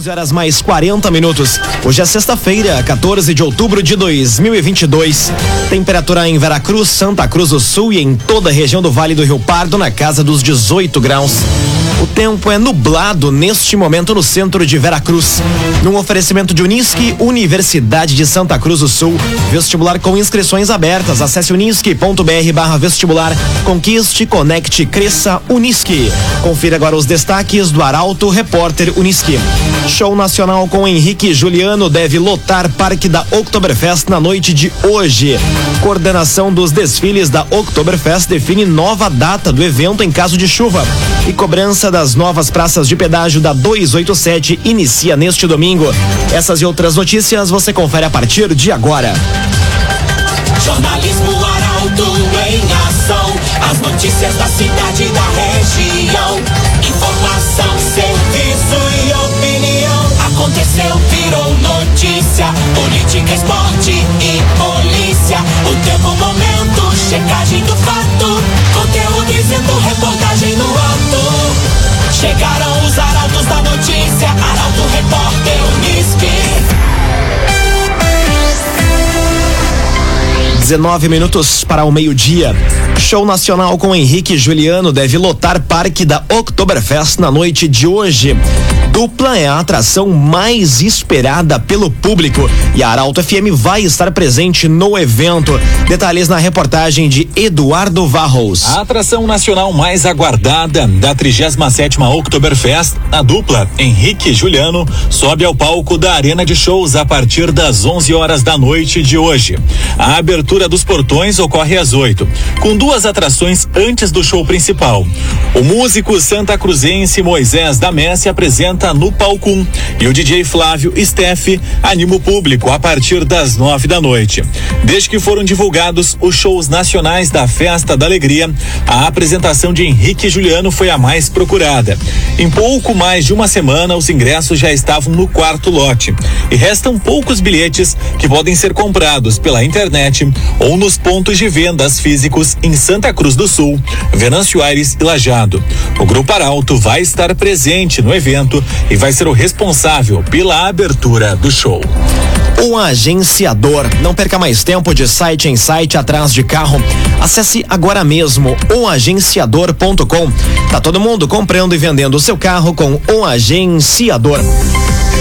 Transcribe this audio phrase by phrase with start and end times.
[0.00, 1.60] 11 horas mais 40 minutos.
[1.82, 5.32] Hoje é sexta-feira, 14 de outubro de 2022.
[5.70, 9.24] Temperatura em Veracruz, Santa Cruz do Sul e em toda a região do Vale do
[9.24, 11.38] Rio Pardo na casa dos 18 graus.
[12.02, 15.42] O tempo é nublado neste momento no centro de Veracruz.
[15.82, 19.18] Num oferecimento de Unisque, Universidade de Santa Cruz do Sul.
[19.50, 21.20] Vestibular com inscrições abertas.
[21.20, 23.36] Acesse unisque.br barra vestibular.
[23.64, 26.10] Conquiste, conecte, cresça, Unisque.
[26.42, 29.38] Confira agora os destaques do Arauto Repórter Unisque.
[29.86, 35.38] Show nacional com Henrique Juliano deve lotar Parque da Oktoberfest na noite de hoje.
[35.80, 40.84] Coordenação dos desfiles da Oktoberfest define nova data do evento em caso de chuva.
[41.28, 45.94] E cobrança das novas praças de pedágio da 287 inicia neste domingo.
[46.32, 49.14] Essas e outras notícias você confere a partir de agora.
[50.64, 52.16] Jornalismo Arauto
[52.48, 53.32] em ação.
[53.70, 56.40] As notícias da cidade da região.
[56.82, 59.19] Informação, serviço e.
[60.40, 62.46] Aconteceu, virou notícia.
[62.74, 65.36] Política, esporte e polícia.
[65.70, 68.42] O tempo, momento, checagem do fato.
[68.72, 69.70] Conteúdo dizendo,
[80.70, 82.54] 19 minutos para o meio-dia.
[82.96, 88.36] Show nacional com Henrique Juliano deve lotar parque da Oktoberfest na noite de hoje.
[88.92, 94.68] Dupla é a atração mais esperada pelo público e a Arauto FM vai estar presente
[94.68, 95.58] no evento.
[95.88, 98.66] Detalhes na reportagem de Eduardo Varros.
[98.66, 105.96] A atração nacional mais aguardada da 37ª Oktoberfest, a dupla Henrique Juliano sobe ao palco
[105.96, 109.58] da Arena de Shows a partir das 11 horas da noite de hoje.
[109.98, 112.26] A abertura dos portões ocorre às 8,
[112.60, 115.06] com duas atrações antes do show principal.
[115.54, 119.66] O músico santa cruzense Moisés da Messi apresenta no palco 1
[120.00, 124.44] e o DJ Flávio Steff anima o público a partir das 9 da noite.
[124.84, 128.50] Desde que foram divulgados os shows nacionais da Festa da Alegria,
[128.86, 131.98] a apresentação de Henrique Juliano foi a mais procurada.
[132.38, 136.14] Em pouco mais de uma semana, os ingressos já estavam no quarto lote
[136.50, 142.00] e restam poucos bilhetes que podem ser comprados pela internet ou nos pontos de vendas
[142.00, 143.80] físicos em Santa Cruz do Sul,
[144.12, 145.62] Venâncio Aires e Lajado.
[145.98, 151.36] O Grupo Arauto vai estar presente no evento e vai ser o responsável pela abertura
[151.36, 151.80] do show.
[152.62, 153.86] O agenciador.
[154.02, 156.80] Não perca mais tempo de site em site atrás de carro.
[157.20, 160.30] Acesse agora mesmo oagenciador.com.
[160.70, 164.40] Tá todo mundo comprando e vendendo o seu carro com o agenciador.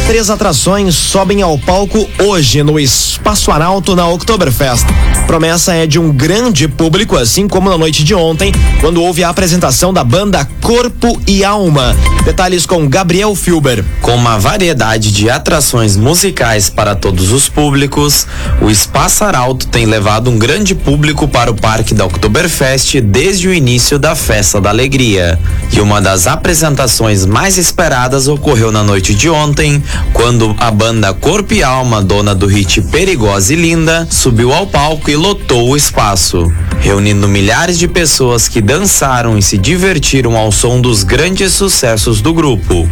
[0.07, 4.85] Três atrações sobem ao palco hoje no Espaço Arauto na Oktoberfest.
[5.27, 8.51] Promessa é de um grande público, assim como na noite de ontem,
[8.81, 11.95] quando houve a apresentação da banda Corpo e Alma.
[12.25, 13.85] Detalhes com Gabriel Filber.
[14.01, 18.25] Com uma variedade de atrações musicais para todos os públicos,
[18.61, 23.53] o Espaço Arauto tem levado um grande público para o Parque da Oktoberfest desde o
[23.53, 25.39] início da Festa da Alegria.
[25.71, 29.78] E uma das apresentações mais esperadas ocorreu na noite de ontem,
[30.13, 35.09] quando a banda Corpo e Alma, dona do hit Perigosa e Linda, subiu ao palco
[35.09, 40.81] e lotou o espaço, reunindo milhares de pessoas que dançaram e se divertiram ao som
[40.81, 42.89] dos grandes sucessos do grupo.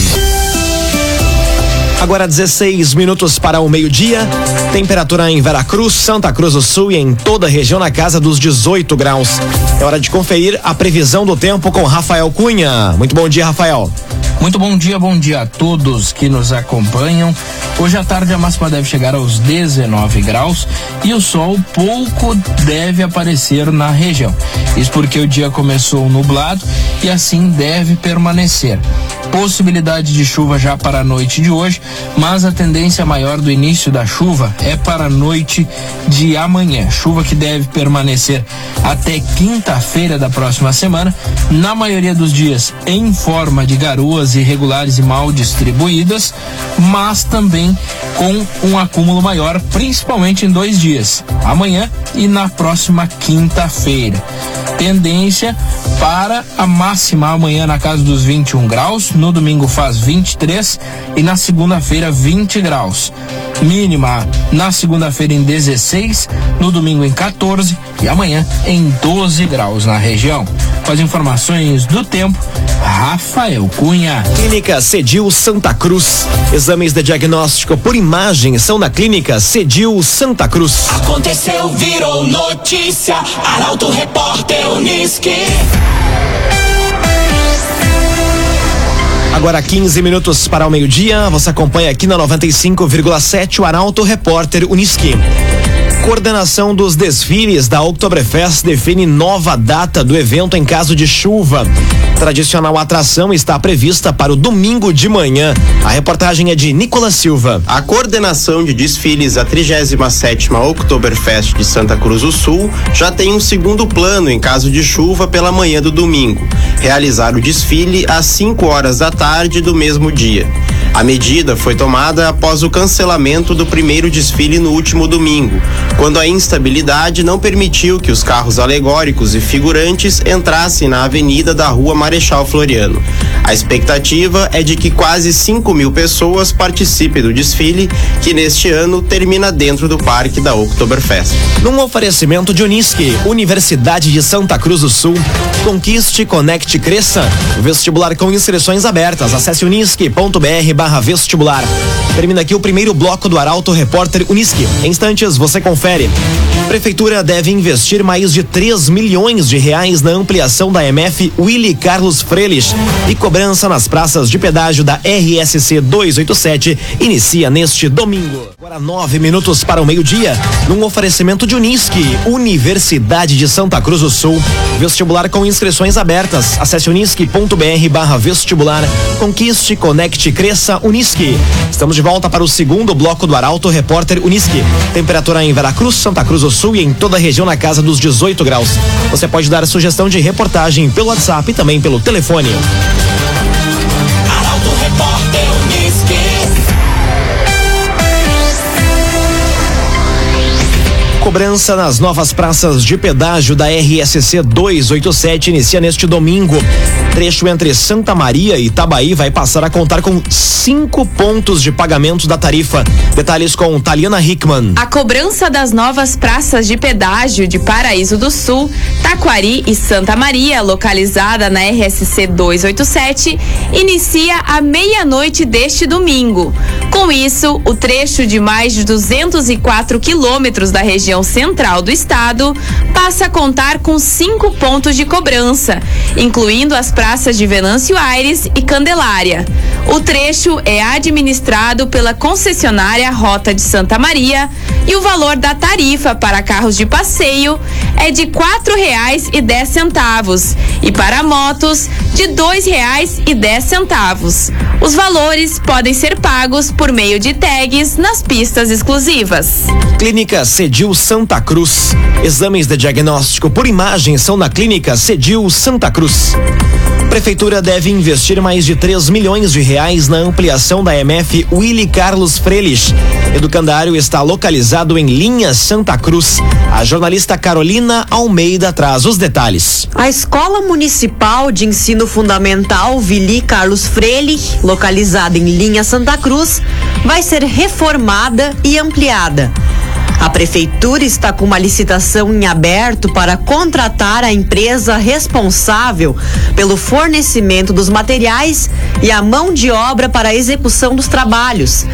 [2.04, 4.28] Agora 16 minutos para o meio-dia.
[4.74, 8.40] Temperatura em Veracruz, Santa Cruz do Sul e em toda a região na casa dos
[8.40, 9.40] 18 graus.
[9.80, 12.94] É hora de conferir a previsão do tempo com Rafael Cunha.
[12.98, 13.90] Muito bom dia, Rafael.
[14.42, 17.34] Muito bom dia, bom dia a todos que nos acompanham.
[17.80, 20.68] Hoje à tarde a máxima deve chegar aos 19 graus
[21.06, 22.36] e o sol pouco
[22.66, 24.36] deve aparecer na região.
[24.76, 26.66] Isso porque o dia começou nublado
[27.02, 28.78] e assim deve permanecer.
[29.34, 31.82] Possibilidade de chuva já para a noite de hoje,
[32.16, 35.68] mas a tendência maior do início da chuva é para a noite
[36.08, 36.92] de amanhã.
[36.92, 38.46] Chuva que deve permanecer
[38.84, 41.14] até quinta-feira da próxima semana,
[41.50, 46.32] na maioria dos dias em forma de garoas irregulares e mal distribuídas,
[46.78, 47.76] mas também
[48.16, 54.24] com um acúmulo maior, principalmente em dois dias, amanhã e na próxima quinta-feira.
[54.78, 55.56] Tendência
[56.00, 60.78] para a máxima amanhã na casa dos 21 graus, no domingo faz 23
[61.16, 63.14] e na segunda-feira 20 graus.
[63.62, 66.28] Mínima na segunda-feira em 16,
[66.60, 70.46] no domingo em 14 e amanhã em 12 graus na região.
[70.86, 72.38] Com as informações do tempo,
[72.84, 74.22] Rafael Cunha.
[74.36, 76.28] Clínica Cedil Santa Cruz.
[76.52, 80.90] Exames de diagnóstico por imagem são na Clínica Cedil Santa Cruz.
[80.98, 83.16] Aconteceu, virou notícia.
[83.56, 85.48] Arauto Repórter Uniski.
[89.34, 91.28] Agora 15 minutos para o meio-dia.
[91.32, 95.16] Você acompanha aqui na 95,7 o Arauto Repórter Uniski.
[96.04, 101.66] Coordenação dos desfiles da Oktoberfest define nova data do evento em caso de chuva.
[102.20, 105.54] Tradicional atração está prevista para o domingo de manhã.
[105.82, 107.64] A reportagem é de Nicolas Silva.
[107.66, 113.40] A coordenação de desfiles da 37ª Oktoberfest de Santa Cruz do Sul já tem um
[113.40, 116.46] segundo plano em caso de chuva pela manhã do domingo.
[116.82, 120.52] Realizar o desfile às 5 horas da tarde do mesmo dia.
[120.94, 125.60] A medida foi tomada após o cancelamento do primeiro desfile no último domingo,
[125.98, 131.68] quando a instabilidade não permitiu que os carros alegóricos e figurantes entrassem na avenida da
[131.70, 133.02] Rua Marechal Floriano.
[133.44, 137.90] A expectativa é de que quase 5 mil pessoas participem do desfile,
[138.22, 141.34] que neste ano termina dentro do parque da Oktoberfest.
[141.62, 145.16] Num oferecimento de Unisque, Universidade de Santa Cruz do Sul,
[145.64, 147.24] conquiste, conecte, cresça.
[147.62, 149.34] Vestibular com inscrições abertas.
[149.34, 151.64] Acesse unisque.br barra vestibular.
[152.16, 154.68] Termina aqui o primeiro bloco do Arauto Repórter Unisque.
[154.84, 156.10] Em instantes, você confere.
[156.68, 162.22] Prefeitura deve investir mais de 3 milhões de reais na ampliação da MF Willy Carlos
[162.22, 162.74] Freles
[163.10, 168.53] e cobrança nas praças de pedágio da RSC 287 inicia neste domingo.
[168.64, 170.40] Agora nove minutos para o meio-dia,
[170.70, 174.42] num oferecimento de Unisque, Universidade de Santa Cruz do Sul.
[174.80, 176.58] Vestibular com inscrições abertas.
[176.62, 178.82] Acesse unisque.br barra vestibular.
[179.20, 181.38] Conquiste, conecte, cresça, Unisque.
[181.70, 184.64] Estamos de volta para o segundo bloco do Arauto Repórter Unisque.
[184.94, 188.00] Temperatura em Veracruz, Santa Cruz do Sul e em toda a região na casa dos
[188.00, 188.70] 18 graus.
[189.12, 192.48] Você pode dar sugestão de reportagem pelo WhatsApp e também pelo telefone.
[201.24, 206.58] Cobrança nas novas praças de pedágio da RSC 287 inicia neste domingo.
[207.14, 212.28] Trecho entre Santa Maria e Itabaí vai passar a contar com cinco pontos de pagamento
[212.28, 212.84] da tarifa.
[213.16, 214.74] Detalhes com Taliana Hickman.
[214.76, 218.68] A cobrança das novas praças de pedágio de Paraíso do Sul,
[219.04, 223.40] Taquari e Santa Maria, localizada na RSC 287,
[223.72, 226.52] inicia à meia-noite deste domingo.
[226.90, 232.56] Com isso, o trecho de mais de 204 quilômetros da região central do estado
[232.92, 235.80] passa a contar com cinco pontos de cobrança,
[236.18, 239.46] incluindo as praças de Venâncio Aires e Candelária.
[239.94, 244.50] O trecho é administrado pela concessionária Rota de Santa Maria
[244.88, 247.60] e o valor da tarifa para carros de passeio
[247.98, 253.64] é de quatro reais e dez centavos e para motos de dois reais e dez
[253.64, 254.52] centavos.
[254.80, 259.64] Os valores podem ser pagos por meio de tags nas pistas exclusivas.
[259.98, 261.96] Clínica Cedil Santa Cruz.
[262.24, 266.36] Exames de diagnóstico por imagem são na Clínica Cedil Santa Cruz.
[267.10, 272.40] Prefeitura deve investir mais de 3 milhões de reais na ampliação da MF Willy Carlos
[272.40, 272.92] Frelich.
[273.36, 276.40] Educandário está localizado em Linha Santa Cruz.
[276.72, 279.88] A jornalista Carolina Almeida traz os detalhes.
[279.94, 286.62] A Escola Municipal de Ensino Fundamental Vili Carlos Freire, localizada em Linha Santa Cruz,
[287.06, 289.52] vai ser reformada e ampliada.
[290.20, 296.16] A prefeitura está com uma licitação em aberto para contratar a empresa responsável
[296.56, 298.70] pelo fornecimento dos materiais
[299.02, 301.86] e a mão de obra para a execução dos trabalhos.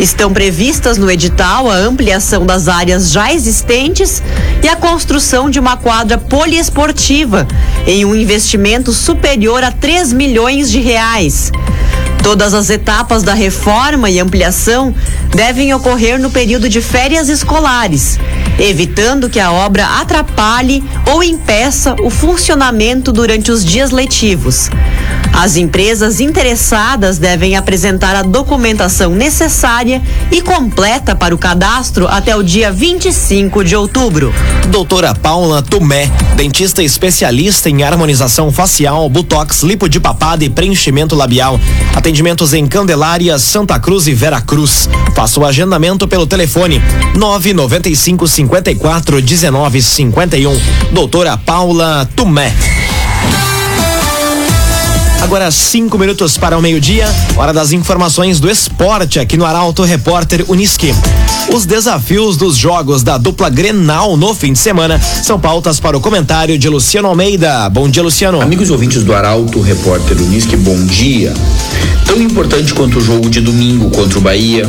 [0.00, 4.22] Estão previstas no edital a ampliação das áreas já existentes
[4.62, 7.46] e a construção de uma quadra poliesportiva
[7.86, 11.52] em um investimento superior a 3 milhões de reais.
[12.22, 14.94] Todas as etapas da reforma e ampliação
[15.34, 18.18] devem ocorrer no período de férias escolares,
[18.58, 24.70] evitando que a obra atrapalhe ou impeça o funcionamento durante os dias letivos.
[25.32, 30.00] As empresas interessadas devem apresentar a documentação necessária
[30.30, 34.32] e completa para o cadastro até o dia 25 de outubro.
[34.68, 41.58] Doutora Paula Tomé, dentista especialista em harmonização facial, botox, lipo de papada e preenchimento labial.
[42.12, 44.86] Atendimentos em Candelária, Santa Cruz e Vera Cruz.
[45.14, 46.78] Faça o agendamento pelo telefone
[47.16, 50.60] 995 54 19 51.
[50.92, 52.54] Doutora Paula Tomé.
[55.22, 60.44] Agora cinco minutos para o meio-dia, hora das informações do esporte aqui no Arauto Repórter
[60.48, 60.92] Uniski.
[61.54, 66.00] Os desafios dos jogos da dupla Grenal no fim de semana são pautas para o
[66.00, 67.70] comentário de Luciano Almeida.
[67.70, 68.42] Bom dia, Luciano.
[68.42, 71.32] Amigos ouvintes do Arauto Repórter Uniski, bom dia.
[72.04, 74.68] Tão importante quanto o jogo de domingo contra o Bahia,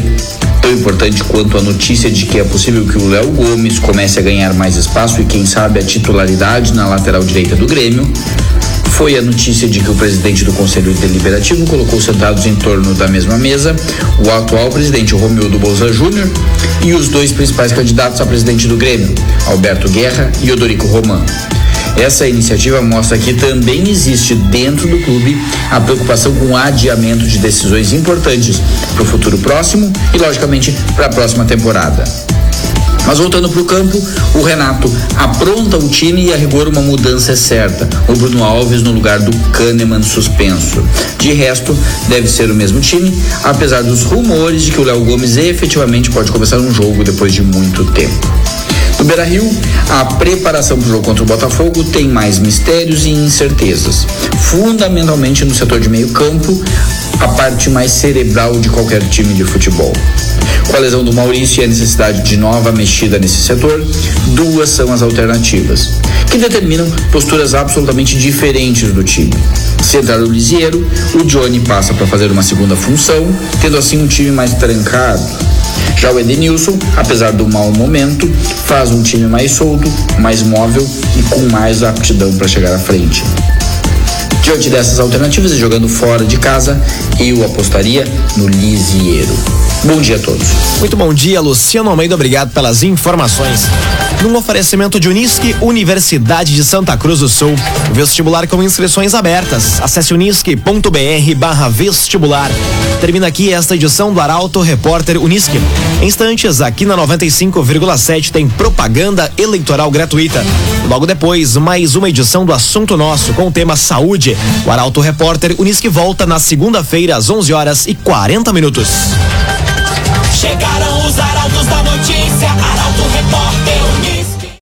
[0.61, 4.21] tão importante quanto a notícia de que é possível que o Léo Gomes comece a
[4.21, 8.07] ganhar mais espaço e quem sabe a titularidade na lateral direita do Grêmio,
[8.93, 13.07] foi a notícia de que o presidente do Conselho Deliberativo colocou sentados em torno da
[13.07, 13.75] mesma mesa
[14.23, 16.29] o atual presidente Romildo Bolsa Júnior
[16.83, 19.13] e os dois principais candidatos a presidente do Grêmio,
[19.47, 21.25] Alberto Guerra e Odorico Roman.
[21.97, 25.37] Essa iniciativa mostra que também existe dentro do clube
[25.71, 28.61] a preocupação com o adiamento de decisões importantes
[28.93, 32.03] para o futuro próximo e, logicamente, para a próxima temporada.
[33.05, 34.01] Mas voltando para o campo,
[34.35, 37.87] o Renato apronta o time e a rigor uma mudança é certa.
[38.07, 40.83] O Bruno Alves no lugar do Kahneman suspenso.
[41.17, 45.37] De resto, deve ser o mesmo time, apesar dos rumores de que o Léo Gomes
[45.37, 48.27] efetivamente pode começar um jogo depois de muito tempo.
[48.99, 49.49] No Beira Rio,
[49.89, 54.07] a preparação para o jogo contra o Botafogo tem mais mistérios e incertezas.
[54.39, 56.63] Fundamentalmente no setor de meio campo,
[57.19, 59.91] a parte mais cerebral de qualquer time de futebol.
[60.67, 63.85] Com a lesão do Maurício e a necessidade de nova mexida nesse setor,
[64.29, 65.91] duas são as alternativas,
[66.31, 69.33] que determinam posturas absolutamente diferentes do time.
[69.81, 73.27] Se entrar o Lisieiro, o Johnny passa para fazer uma segunda função,
[73.61, 75.23] tendo assim um time mais trancado.
[75.97, 78.29] Já o Edenilson, apesar do mau momento,
[78.65, 83.23] faz um time mais solto, mais móvel e com mais aptidão para chegar à frente.
[84.43, 86.79] Diante dessas alternativas e jogando fora de casa,
[87.17, 89.33] eu apostaria no Lisieiro.
[89.85, 90.47] Bom dia a todos.
[90.79, 92.13] Muito bom dia, Luciano Almeida.
[92.13, 93.69] Obrigado pelas informações.
[94.23, 97.53] Num oferecimento de Unisque, Universidade de Santa Cruz do Sul.
[97.91, 99.81] Vestibular com inscrições abertas.
[99.81, 102.49] Acesse unisque.br barra vestibular.
[103.01, 105.59] Termina aqui esta edição do Arauto Repórter Unisque.
[106.01, 110.41] Em instantes, aqui na 95,7 tem propaganda eleitoral gratuita.
[110.87, 114.37] Logo depois, mais uma edição do Assunto Nosso com o tema Saúde.
[114.65, 118.87] O Arauto Repórter Unisque volta na segunda-feira às 11 horas e 40 minutos.